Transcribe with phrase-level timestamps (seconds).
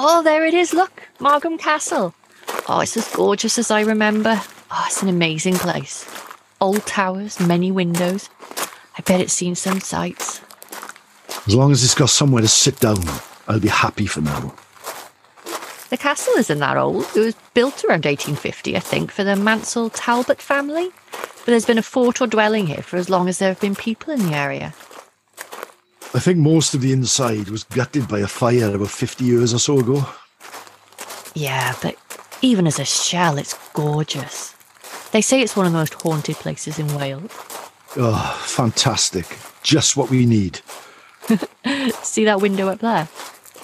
[0.00, 0.72] Oh, there it is.
[0.72, 2.14] Look, Margam Castle.
[2.68, 4.40] Oh, it's as gorgeous as I remember.
[4.70, 6.06] Oh, it's an amazing place.
[6.60, 8.30] Old towers, many windows.
[8.96, 10.40] I bet it's seen some sights.
[11.48, 12.98] As long as it's got somewhere to sit down,
[13.48, 14.54] I'll be happy for now.
[15.90, 17.04] The castle isn't that old.
[17.16, 20.90] It was built around 1850, I think, for the Mansel Talbot family.
[21.10, 23.74] But there's been a fort or dwelling here for as long as there have been
[23.74, 24.74] people in the area.
[26.18, 29.60] I think most of the inside was gutted by a fire about 50 years or
[29.60, 30.04] so ago.
[31.36, 31.94] Yeah, but
[32.42, 34.52] even as a shell, it's gorgeous.
[35.12, 37.30] They say it's one of the most haunted places in Wales.
[37.96, 39.26] Oh, fantastic.
[39.62, 40.60] Just what we need.
[42.02, 43.06] See that window up there?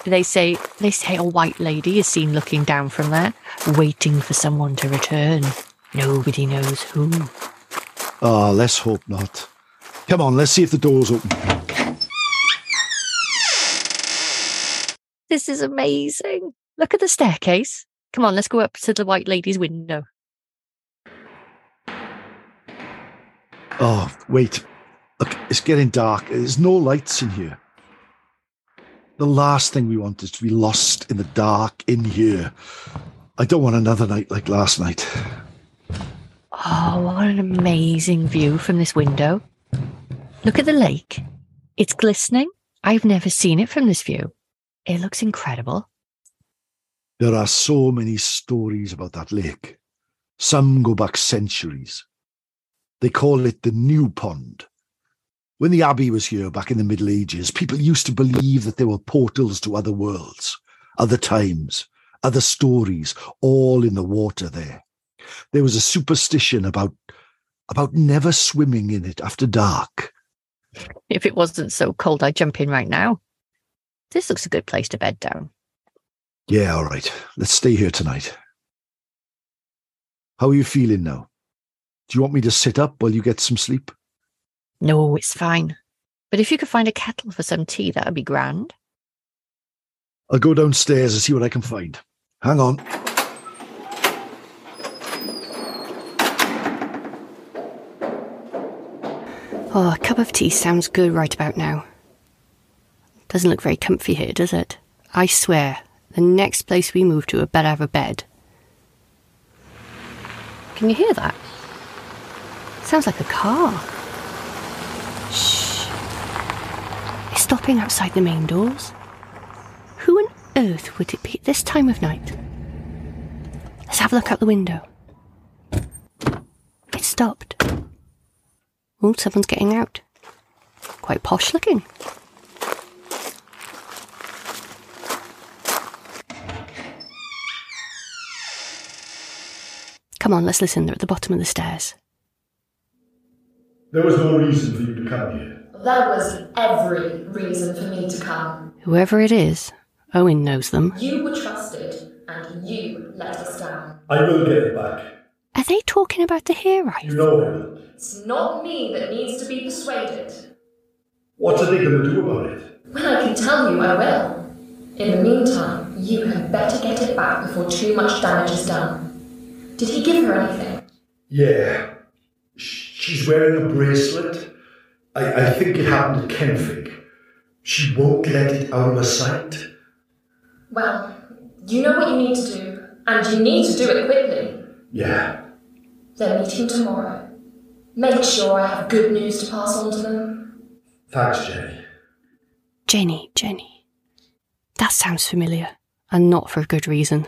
[0.05, 3.33] They say they say a white lady is seen looking down from there,
[3.75, 5.43] waiting for someone to return.
[5.93, 7.11] Nobody knows who.
[8.21, 9.49] Ah, let's hope not.
[10.07, 11.54] Come on, let's see if the door's open.
[15.35, 16.53] This is amazing.
[16.77, 17.85] Look at the staircase.
[18.13, 20.03] Come on, let's go up to the white lady's window.
[23.81, 24.65] Oh, wait.
[25.19, 26.29] Look, it's getting dark.
[26.29, 27.59] There's no lights in here.
[29.17, 32.53] The last thing we want is to be lost in the dark in here.
[33.37, 35.05] I don't want another night like last night.
[36.53, 39.41] Oh, what an amazing view from this window.
[40.45, 41.19] Look at the lake.
[41.75, 42.49] It's glistening.
[42.85, 44.31] I've never seen it from this view.
[44.85, 45.89] It looks incredible.
[47.19, 49.77] There are so many stories about that lake.
[50.37, 52.05] Some go back centuries.
[53.01, 54.65] They call it the New Pond.
[55.57, 58.75] When the Abbey was here back in the Middle Ages, people used to believe that
[58.75, 60.59] there were portals to other worlds,
[60.97, 61.87] other times,
[62.23, 64.83] other stories, all in the water there.
[65.53, 66.93] There was a superstition about
[67.69, 70.13] about never swimming in it after dark.
[71.09, 73.21] If it wasn't so cold, I'd jump in right now.
[74.11, 75.49] This looks a good place to bed down.
[76.47, 77.11] Yeah, all right.
[77.37, 78.37] Let's stay here tonight.
[80.39, 81.29] How are you feeling now?
[82.07, 83.91] Do you want me to sit up while you get some sleep?
[84.79, 85.75] No, it's fine.
[86.29, 88.73] But if you could find a kettle for some tea, that would be grand.
[90.29, 91.97] I'll go downstairs and see what I can find.
[92.41, 92.79] Hang on.
[99.77, 101.85] Oh, a cup of tea sounds good right about now.
[103.35, 104.77] Doesn't look very comfy here, does it?
[105.13, 105.79] I swear,
[106.11, 108.23] the next place we move to, I better have a bed.
[110.75, 111.35] Can you hear that?
[112.83, 113.73] Sounds like a car.
[115.33, 115.89] Shh.
[117.33, 118.93] It's stopping outside the main doors.
[119.97, 122.37] Who on earth would it be at this time of night?
[123.79, 124.79] Let's have a look out the window.
[125.73, 127.61] It stopped.
[129.01, 129.99] Oh, someone's getting out.
[131.01, 131.83] Quite posh looking.
[140.25, 140.87] Come on, let's listen.
[140.87, 141.93] They're at the bottom of the stairs.
[143.91, 145.67] There was no reason for you to come here.
[145.83, 148.73] There was every reason for me to come.
[148.81, 149.71] Whoever it is,
[150.15, 150.95] Owen knows them.
[150.97, 153.99] You were trusted, and you let us down.
[154.09, 155.13] I will get it back.
[155.57, 156.93] Are they talking about the hero?
[157.03, 157.77] You know I will.
[157.93, 160.33] It's not me that needs to be persuaded.
[161.35, 162.79] What are they going to do about it?
[162.91, 164.39] When I can tell you, I will.
[164.95, 169.04] In the meantime, you had better get it back before too much damage is done.
[169.77, 170.81] Did he give her anything?
[171.29, 171.95] Yeah.
[172.55, 174.53] She's wearing a bracelet.
[175.15, 176.93] I, I think it happened at Kenfig.
[177.63, 179.57] She won't let it out of her sight.
[180.71, 181.15] Well,
[181.67, 184.63] you know what you need to do, and you need to do it quickly.
[184.91, 185.41] Yeah.
[186.15, 187.29] They're meeting tomorrow.
[187.95, 190.69] Make sure I have good news to pass on to them.
[191.09, 191.85] Thanks, Jenni.
[192.87, 193.67] Jenni, Jenni.
[194.77, 195.69] That sounds familiar,
[196.11, 197.27] and not for a good reason.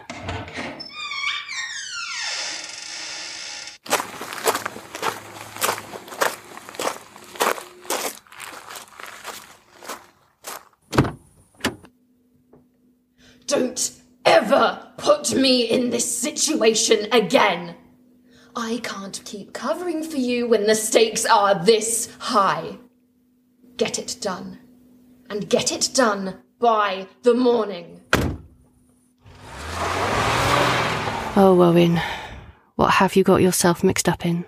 [15.47, 17.73] Me in this situation again.
[18.53, 22.77] I can't keep covering for you when the stakes are this high.
[23.77, 24.59] Get it done.
[25.29, 28.01] And get it done by the morning.
[31.37, 32.01] Oh, Owen,
[32.75, 34.43] what have you got yourself mixed up in?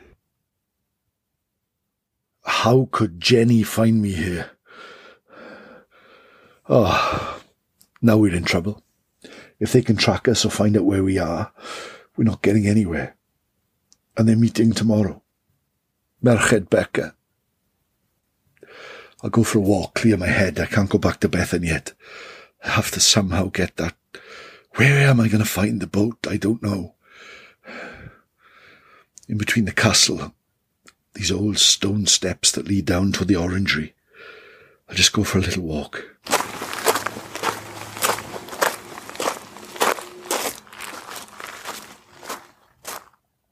[2.44, 4.52] How could Jenni find me here?
[6.68, 7.42] Oh,
[8.02, 8.84] now we're in trouble.
[9.60, 11.52] If they can track us or find out where we are,
[12.16, 13.16] we're not getting anywhere.
[14.18, 15.22] And they're meeting tomorrow.
[16.24, 17.16] Merched Becca.
[19.22, 20.60] I'll go for a walk, clear my head.
[20.60, 21.94] I can't go back to Bethan yet.
[22.64, 23.96] I have to somehow get that
[24.76, 26.28] Where am I going to find the boat?
[26.30, 26.96] I don't know.
[29.28, 30.34] In between the castle,
[31.14, 33.94] these old stone steps that lead down to the orangery.
[34.88, 36.04] I'll just go for a little walk.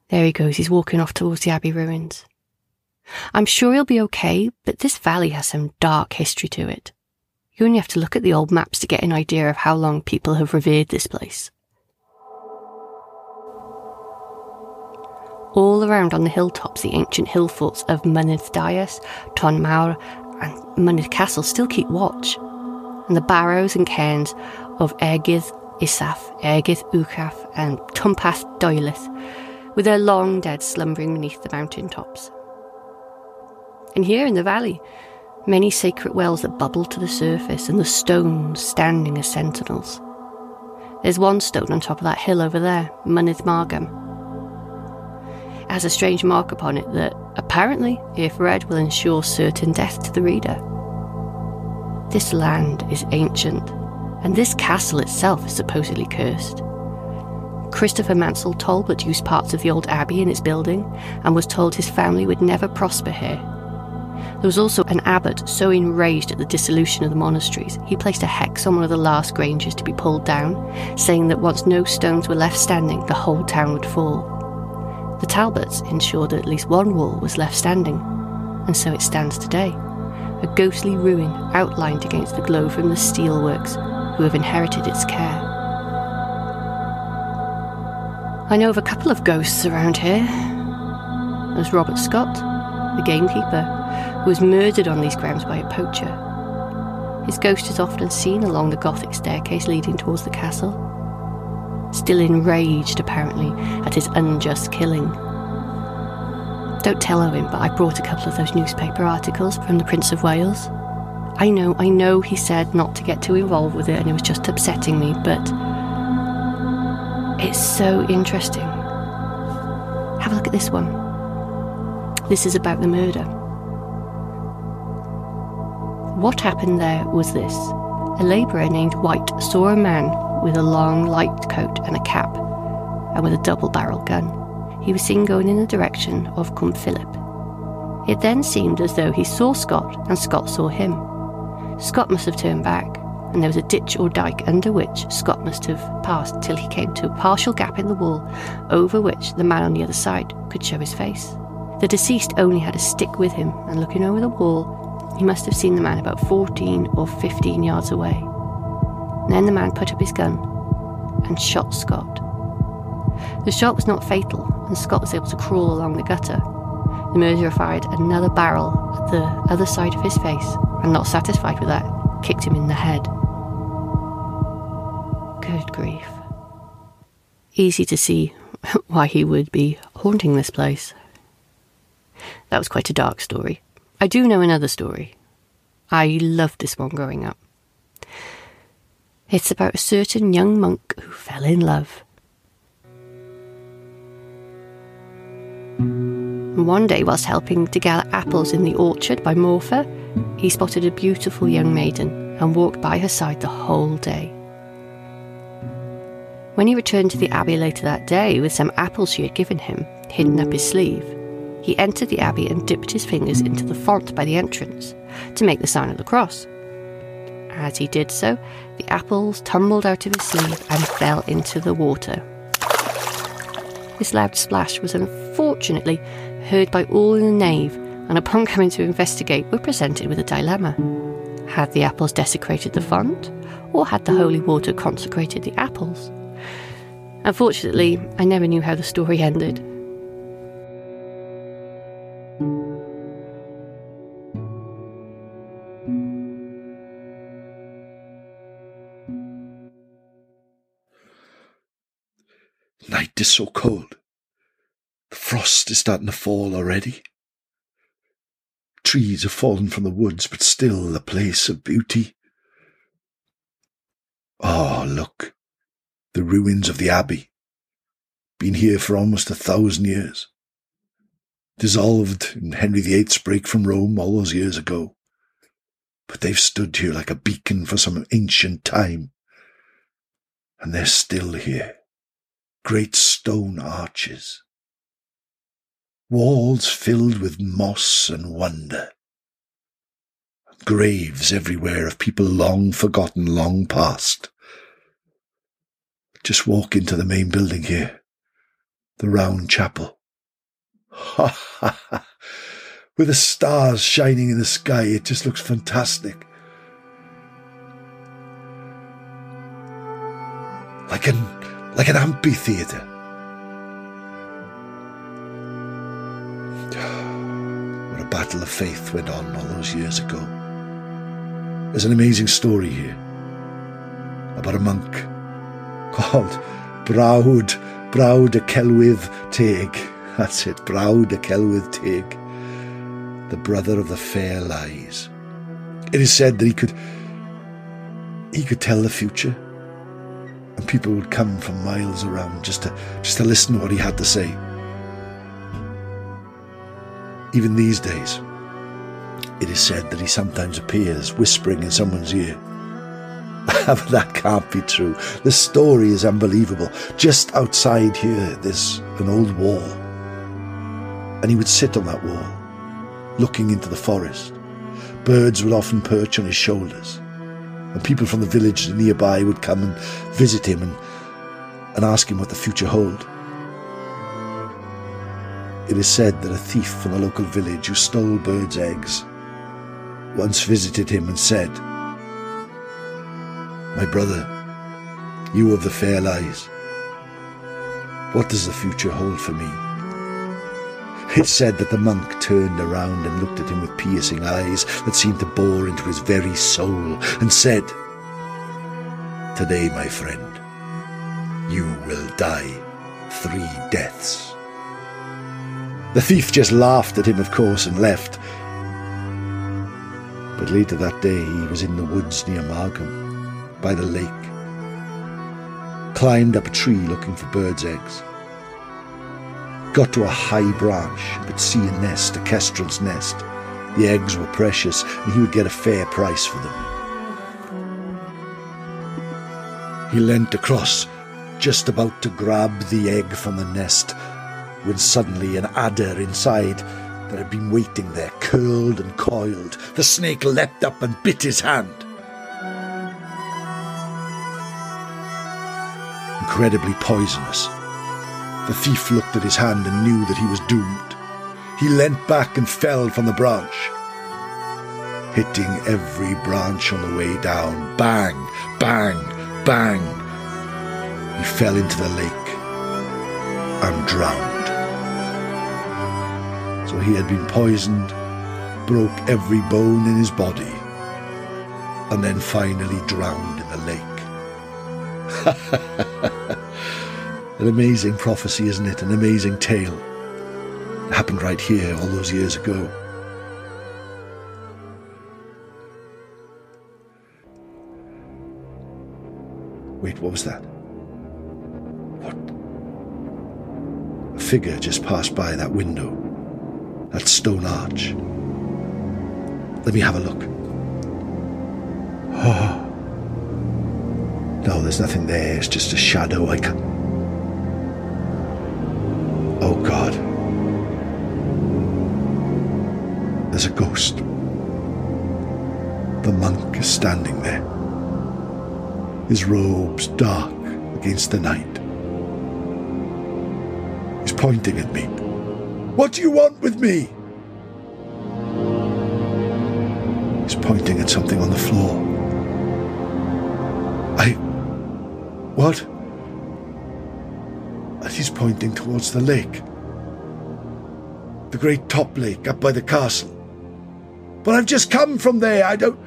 [0.09, 2.25] There he goes, he's walking off towards the Abbey ruins.
[3.33, 6.93] I'm sure he'll be okay, but this valley has some dark history to it.
[7.53, 9.75] You only have to look at the old maps to get an idea of how
[9.75, 11.51] long people have revered this place.
[15.53, 18.99] All around on the hilltops, the ancient hill forts of Mynydd Dias,
[19.35, 19.97] Ton Mawr,
[20.41, 22.37] and Mynydd Castle still keep watch,
[23.07, 24.35] and the barrows and cairns
[24.79, 25.51] of Ergydd
[25.81, 29.46] Isaf, Ergydd Uchaf, and Twmpath Diwlith,
[29.77, 32.31] with their long dead slumbering beneath the mountain tops.
[33.95, 34.81] And here in the valley,
[35.45, 40.01] many sacred wells that bubble to the surface and the stones standing as sentinels.
[41.03, 43.85] There's one stone on top of that hill over there, Mynydd Margam.
[45.61, 50.01] It has a strange mark upon it that, apparently, if read, will ensure certain death
[50.03, 50.59] to the reader.
[52.09, 53.69] This land is ancient,
[54.23, 56.63] and this castle itself is supposedly cursed.
[57.77, 60.83] Christopher Mansel Talbot used parts of the old abbey in its building
[61.23, 63.41] and was told his family would never prosper here
[64.41, 68.21] there was also an abbot so enraged at the dissolution of the monasteries, he placed
[68.21, 70.55] a hex on one of the last granges to be pulled down,
[70.95, 75.17] saying that once no stones were left standing, the whole town would fall.
[75.19, 77.99] The Talbots ensured that at least one wall was left standing,
[78.67, 83.75] and so it stands today, a ghostly ruin outlined against the glow from the steelworks
[84.17, 85.56] who have inherited its care.
[88.49, 90.25] I know of a couple of ghosts around here.
[91.55, 92.33] There's Robert Scott,
[92.95, 96.07] the gamekeeper, who was murdered on these grounds by a poacher.
[97.25, 100.71] His ghost is often seen along the Gothic staircase leading towards the castle,
[101.91, 103.49] still enraged apparently
[103.85, 105.09] at his unjust killing.
[106.83, 110.13] Don't tell Owen, but I brought a couple of those newspaper articles from the Prince
[110.13, 110.69] of Wales.
[111.35, 114.13] I know, I know he said not to get too involved with it and it
[114.13, 115.45] was just upsetting me, but
[117.39, 118.67] it's so interesting.
[120.21, 120.87] Have a look at this one.
[122.29, 123.23] This is about the murder.
[126.19, 127.53] What happened there was this
[128.19, 130.09] a labourer named White saw a man
[130.41, 132.35] with a long light coat and a cap,
[133.15, 134.25] and with a double barreled gun.
[134.81, 138.09] He was seen going in the direction of Cwm Philip.
[138.09, 140.93] It then seemed as though he saw Scott and Scott saw him.
[141.79, 142.96] Scott must have turned back,
[143.37, 146.67] and there was a ditch or dyke under which Scott must have passed till he
[146.69, 148.27] came to a partial gap in the wall
[148.71, 151.35] over which the man on the other side could show his face.
[151.79, 155.45] The deceased only had a stick with him, and looking over the wall, he must
[155.45, 158.13] have seen the man about 14 or 15 yards away.
[159.29, 160.39] Then the man put up his gun
[161.25, 162.15] and shot Scott.
[163.45, 166.41] The shot was not fatal, and Scott was able to crawl along the gutter.
[167.13, 171.59] The murderer fired another barrel at the other side of his face, and not satisfied
[171.59, 171.85] with that,
[172.23, 173.07] kicked him in the head.
[175.65, 176.07] Grief.
[177.53, 178.33] Easy to see
[178.87, 180.93] why he would be haunting this place.
[182.49, 183.61] That was quite a dark story.
[183.99, 185.15] I do know another story.
[185.89, 187.37] I loved this one growing up.
[189.29, 192.03] It's about a certain young monk who fell in love.
[195.77, 199.85] One day, whilst helping to gather apples in the orchard by Morfa,
[200.39, 204.36] he spotted a beautiful young maiden and walked by her side the whole day.
[206.57, 209.59] When he returned to the abbey later that day with some apples she had given
[209.59, 211.05] him hidden up his sleeve,
[211.61, 214.95] he entered the abbey and dipped his fingers into the font by the entrance
[215.35, 216.47] to make the sign of the cross.
[217.51, 218.39] As he did so,
[218.77, 222.23] the apples tumbled out of his sleeve and fell into the water.
[223.99, 225.97] This loud splash was unfortunately
[226.49, 227.75] heard by all in the nave,
[228.09, 230.75] and upon coming to investigate, were presented with a dilemma.
[231.47, 233.29] Had the apples desecrated the font,
[233.73, 236.11] or had the holy water consecrated the apples?
[237.27, 239.59] Unfortunately, I never knew how the story ended.
[252.87, 253.97] Night is so cold.
[255.09, 257.03] The frost is starting to fall already.
[258.85, 262.15] Trees have fallen from the woods, but still a place of beauty.
[264.41, 265.35] Ah, oh, look,
[266.17, 267.29] the ruins of the abbey.
[268.39, 270.27] Been here for almost a thousand years.
[271.59, 274.95] Dissolved in Henry VIII's break from Rome all those years ago.
[276.07, 279.11] But they've stood here like a beacon for some ancient time.
[280.59, 281.75] And they're still here.
[282.65, 284.41] Great stone arches.
[286.09, 288.89] Walls filled with moss and wonder.
[290.65, 294.29] Graves everywhere of people long forgotten, long past.
[296.27, 298.01] Just walk into the main building here.
[298.97, 299.97] The round chapel.
[300.91, 302.05] Ha ha ha.
[302.97, 306.27] With the stars shining in the sky, it just looks fantastic.
[310.91, 311.15] Like an
[311.77, 312.85] like an amphitheatre.
[317.89, 320.19] What a battle of faith went on all those years ago.
[321.71, 322.97] There's an amazing story here
[324.35, 325.07] about a monk
[325.91, 326.39] called
[326.85, 327.49] Browd,
[327.91, 329.75] Brawd y Celwydd Teg.
[330.17, 335.09] That's it, Brawd y Celwydd Teg, the brother of the fair lies.
[335.93, 336.73] It is said that he could
[338.33, 339.35] he could tell the future,
[340.57, 343.77] and people would come from miles around just to just to listen to what he
[343.77, 344.29] had to say.
[347.33, 348.19] Even these days,
[349.41, 352.37] it is said that he sometimes appears whispering in someone's ear.
[353.91, 354.93] that can't be true.
[355.23, 356.69] The story is unbelievable.
[356.97, 359.63] Just outside here, there's an old wall.
[361.21, 362.25] And he would sit on that wall,
[363.19, 364.33] looking into the forest.
[365.05, 366.97] Birds would often perch on his shoulders.
[366.97, 369.77] And people from the village nearby would come and
[370.15, 370.75] visit him and,
[371.77, 373.07] and ask him what the future held.
[375.69, 379.05] It is said that a thief from a local village who stole birds' eggs
[380.17, 381.49] once visited him and said,
[383.77, 384.25] My brother,
[385.35, 386.47] you of the fair lies,
[388.13, 389.47] what does the future hold for me?
[391.15, 394.95] It's said that the monk turned around and looked at him with piercing eyes that
[394.95, 397.67] seemed to bore into his very soul and said,
[399.37, 400.41] Today, my friend,
[401.51, 402.59] you will die
[403.11, 404.33] three deaths.
[405.93, 408.17] The thief just laughed at him, of course, and left.
[410.39, 413.16] But later that day, he was in the woods near Margam,
[413.61, 414.23] by the lake.
[415.95, 418.03] Climbed up a tree looking for birds' eggs.
[419.73, 421.01] Got to a high branch
[421.37, 423.19] could see a nest, a kestrel's nest.
[423.77, 426.53] The eggs were precious, and he would get a fair price for them.
[429.91, 430.87] He leant across,
[431.37, 433.91] just about to grab the egg from the nest,
[434.63, 439.59] when suddenly an adder inside that had been waiting there curled and coiled.
[439.75, 441.85] The snake leapt up and bit his hand.
[446.27, 447.47] Incredibly poisonous.
[448.47, 450.95] The thief looked at his hand and knew that he was doomed.
[451.57, 453.55] He leant back and fell from the branch,
[455.15, 457.75] hitting every branch on the way down.
[457.77, 458.15] Bang,
[458.59, 459.01] bang,
[459.45, 459.81] bang.
[461.17, 462.29] He fell into the lake
[463.63, 464.47] and drowned.
[466.69, 467.87] So he had been poisoned,
[468.67, 470.53] broke every bone in his body,
[471.89, 473.97] and then finally drowned in the lake.
[477.39, 478.81] An amazing prophecy, isn't it?
[478.81, 479.77] An amazing tale.
[480.87, 482.67] It happened right here all those years ago.
[489.83, 490.39] Wait, what was that?
[492.01, 492.15] What?
[494.15, 495.95] A figure just passed by that window,
[496.91, 497.93] that stone arch.
[499.63, 500.23] Let me have a look.
[502.13, 502.63] Oh.
[504.47, 505.35] No, there's nothing there.
[505.35, 506.29] It's just a shadow.
[506.29, 506.66] I can't.
[509.49, 509.93] Oh God.
[513.31, 513.95] There's a ghost.
[516.03, 517.41] The monk is standing there.
[519.07, 520.33] His robes dark
[520.75, 521.61] against the night.
[524.01, 524.83] He's pointing at me.
[525.77, 526.89] What do you want with me?
[530.23, 531.77] He's pointing at something on the floor.
[533.97, 534.09] I.
[535.35, 535.65] What?
[537.87, 539.41] And he's pointing towards the lake.
[541.31, 543.07] The great top lake up by the castle.
[544.25, 545.45] But I've just come from there.
[545.45, 545.79] I don't.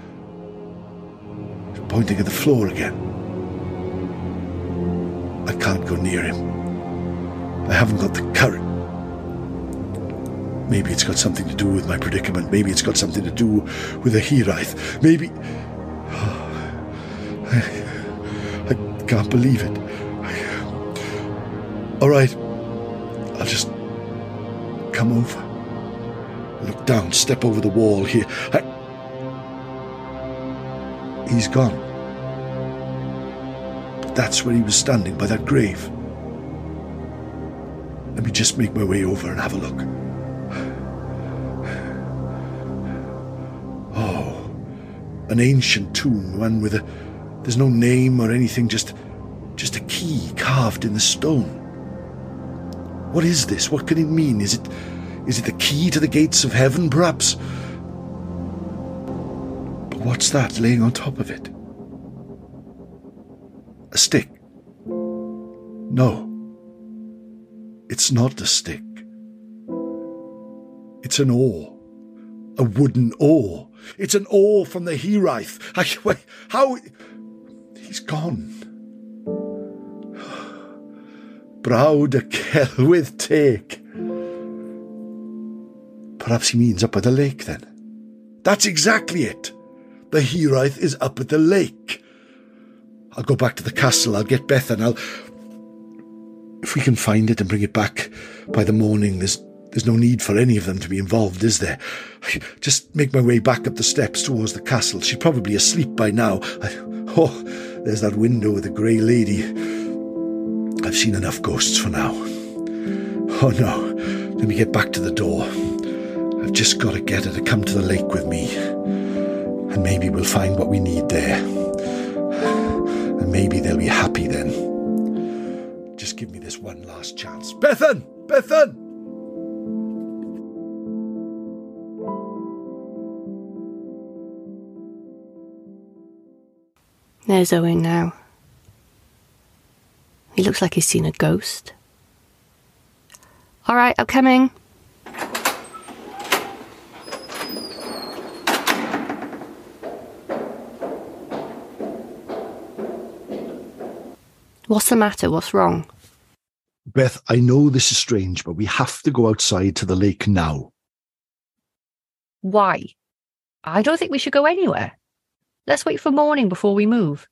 [1.73, 2.95] He's pointing at the floor again.
[5.47, 7.69] I can't go near him.
[7.69, 8.63] I haven't got the courage.
[10.71, 12.51] Maybe it's got something to do with my predicament.
[12.51, 13.47] Maybe it's got something to do
[14.03, 15.03] with the Hiraeth.
[15.03, 15.29] Maybe.
[17.53, 17.61] I,
[18.71, 19.90] I can't believe it.
[22.01, 22.35] All right.
[23.39, 23.69] I'll just
[24.93, 25.47] come over.
[26.63, 28.25] Look down, step over the wall here.
[28.53, 28.61] I...
[31.29, 31.77] He's gone.
[34.01, 35.91] But that's where he was standing by that grave.
[38.15, 39.81] Let me just make my way over and have a look.
[43.95, 44.51] Oh,
[45.29, 46.85] an ancient tomb, one with a.
[47.43, 48.95] There's no name or anything, just.
[49.57, 51.60] just a key carved in the stone.
[53.13, 53.71] What is this?
[53.71, 54.41] What can it mean?
[54.41, 54.69] Is it.
[55.27, 57.35] is it the key to the gates of heaven, perhaps?
[59.91, 61.49] But what's that laying on top of it?
[63.93, 64.29] A stick?
[64.87, 66.29] No.
[67.89, 68.83] It's not a stick.
[71.03, 71.77] It's an oar.
[72.59, 73.69] A wooden oar.
[73.99, 74.95] It's an oar from the
[76.05, 76.19] wait,
[76.51, 76.79] how?
[77.77, 78.55] He's gone.
[81.63, 83.81] Brawd y Celwydd Teg.
[86.19, 87.65] Perhaps he means up at the lake then.
[88.43, 89.53] That's exactly it.
[90.11, 92.03] The Hiraeth is up at the lake.
[93.13, 94.17] I'll go back to the castle.
[94.17, 94.97] I'll get Beth and I'll.
[96.63, 98.11] If we can find it and bring it back
[98.49, 99.39] by the morning, there's
[99.71, 101.79] there's no need for any of them to be involved, is there?
[102.23, 105.01] I just make my way back up the steps towards the castle.
[105.01, 106.41] She's probably asleep by now.
[106.63, 106.77] I,
[107.17, 107.43] oh,
[107.85, 109.80] there's that window with the grey lady.
[110.91, 112.11] I've seen enough ghosts for now.
[112.11, 113.79] Oh no,
[114.35, 115.45] let me get back to the door.
[116.43, 118.53] I've just got to get her to come to the lake with me.
[118.57, 121.37] And maybe we'll find what we need there.
[123.21, 125.97] And maybe they'll be happy then.
[125.97, 127.53] Just give me this one last chance.
[127.53, 128.03] Bethan!
[128.27, 128.75] Bethan!
[137.29, 138.13] There's Owen now.
[140.41, 141.75] He looks like he's seen a ghost.
[143.69, 144.51] All right, I'm coming.
[154.67, 155.31] What's the matter?
[155.31, 155.85] What's wrong?
[156.87, 160.27] Beth, I know this is strange, but we have to go outside to the lake
[160.27, 160.73] now.
[162.41, 162.87] Why?
[163.63, 164.99] I don't think we should go anywhere.
[165.67, 167.29] Let's wait for morning before we move.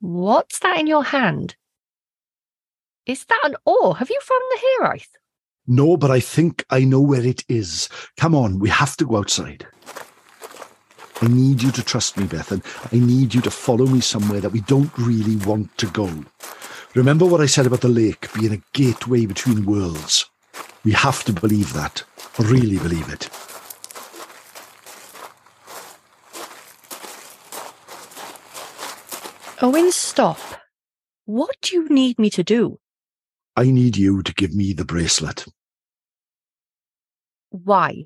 [0.00, 1.56] What's that in your hand?
[3.06, 3.96] Is that an oar?
[3.96, 5.08] Have you found the Hiraeth?
[5.66, 7.88] No, but I think I know where it is.
[8.16, 9.66] Come on, we have to go outside.
[11.22, 12.62] I need you to trust me, Bethan.
[12.92, 16.10] I need you to follow me somewhere that we don't really want to go.
[16.94, 20.24] Remember what I said about the lake being a gateway between worlds?
[20.82, 22.02] We have to believe that.
[22.38, 23.28] Really believe it.
[29.62, 30.38] Owen, stop.
[31.26, 32.78] What do you need me to do?
[33.56, 35.44] I need you to give me the bracelet.
[37.50, 38.04] Why?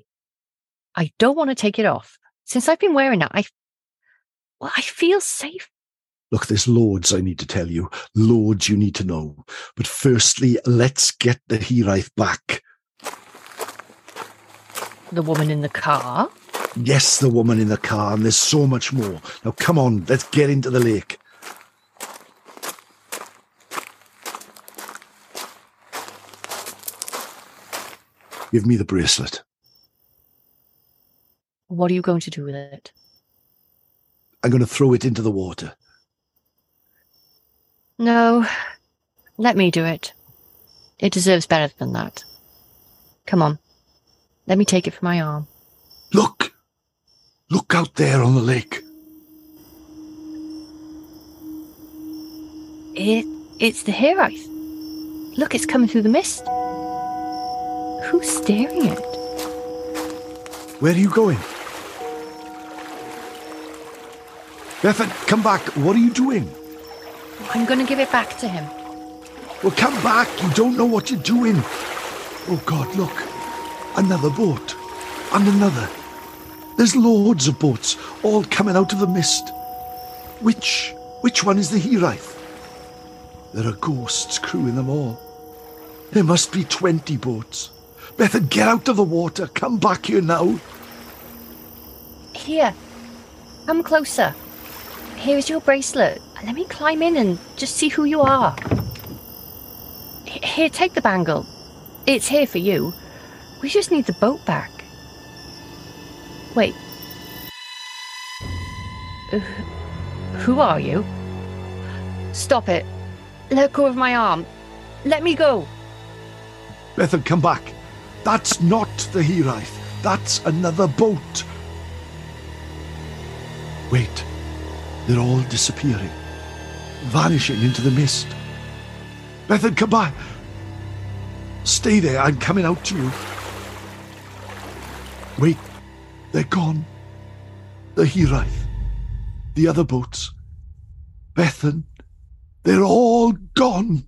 [0.95, 2.17] I don't want to take it off.
[2.43, 3.45] Since I've been wearing it, I
[4.59, 5.69] well, I feel safe.
[6.31, 9.45] Look, there's loads I need to tell you, loads you need to know.
[9.77, 12.63] But firstly, let's get the Hiraeth back.
[15.11, 16.29] The woman in the car?
[16.75, 19.21] Yes, the woman in the car, and there's so much more.
[19.45, 21.17] Now, come on, let's get into the lake.
[28.51, 29.43] Give me the bracelet.
[31.67, 32.91] What are you going to do with it?
[34.43, 35.73] I'm going to throw it into the water.
[37.97, 38.45] No,
[39.37, 40.13] let me do it.
[40.99, 42.23] It deserves better than that.
[43.25, 43.57] Come on,
[44.47, 45.47] let me take it from my arm.
[46.13, 46.53] Look!
[47.49, 48.81] Look out there on the lake.
[52.95, 53.25] It,
[53.59, 55.37] it's the Hiraeth.
[55.37, 56.45] Look, it's coming through the mist.
[58.05, 58.99] Who's staring at?
[60.79, 61.37] Where are you going?
[64.81, 65.61] Bethan, come back.
[65.77, 66.49] What are you doing?
[67.53, 68.65] I'm going to give it back to him.
[69.63, 70.27] Well, come back.
[70.43, 71.55] You don't know what you're doing.
[72.47, 73.23] Oh, God, look.
[73.97, 74.75] Another boat.
[75.33, 75.89] And another.
[76.77, 79.49] There's loads of boats, all coming out of the mist.
[80.41, 82.37] Which, which one is the Hiraeth?
[83.53, 85.19] There are ghosts crewing them all.
[86.11, 87.71] There must be 20 boats.
[88.17, 89.47] Bethan, get out of the water.
[89.47, 90.57] Come back here now.
[92.33, 92.73] Here,
[93.65, 94.33] come closer.
[95.17, 96.21] Here is your bracelet.
[96.43, 98.55] Let me climb in and just see who you are.
[100.25, 101.45] Here, take the bangle.
[102.05, 102.93] It's here for you.
[103.61, 104.71] We just need the boat back.
[106.55, 106.75] Wait.
[109.33, 109.39] Uh,
[110.39, 111.03] who are you?
[112.31, 112.85] Stop it.
[113.49, 114.45] Let go of my arm.
[115.03, 115.67] Let me go.
[116.95, 117.74] Bethan, come back.
[118.25, 119.79] That's not the Hiraeth.
[120.01, 121.45] That's another boat.
[123.89, 124.25] Wait.
[125.07, 126.09] They're all disappearing.
[127.05, 128.27] vanishing into the mist.
[129.47, 130.13] Bethan, come back.
[131.63, 133.11] Stay there, I'm coming out to you.
[135.37, 135.57] Wait,
[136.31, 136.85] they're gone.
[137.95, 138.67] The Hiraeth,
[139.53, 140.31] the other boats.
[141.35, 141.83] Bethan,
[142.63, 144.07] they're all gone.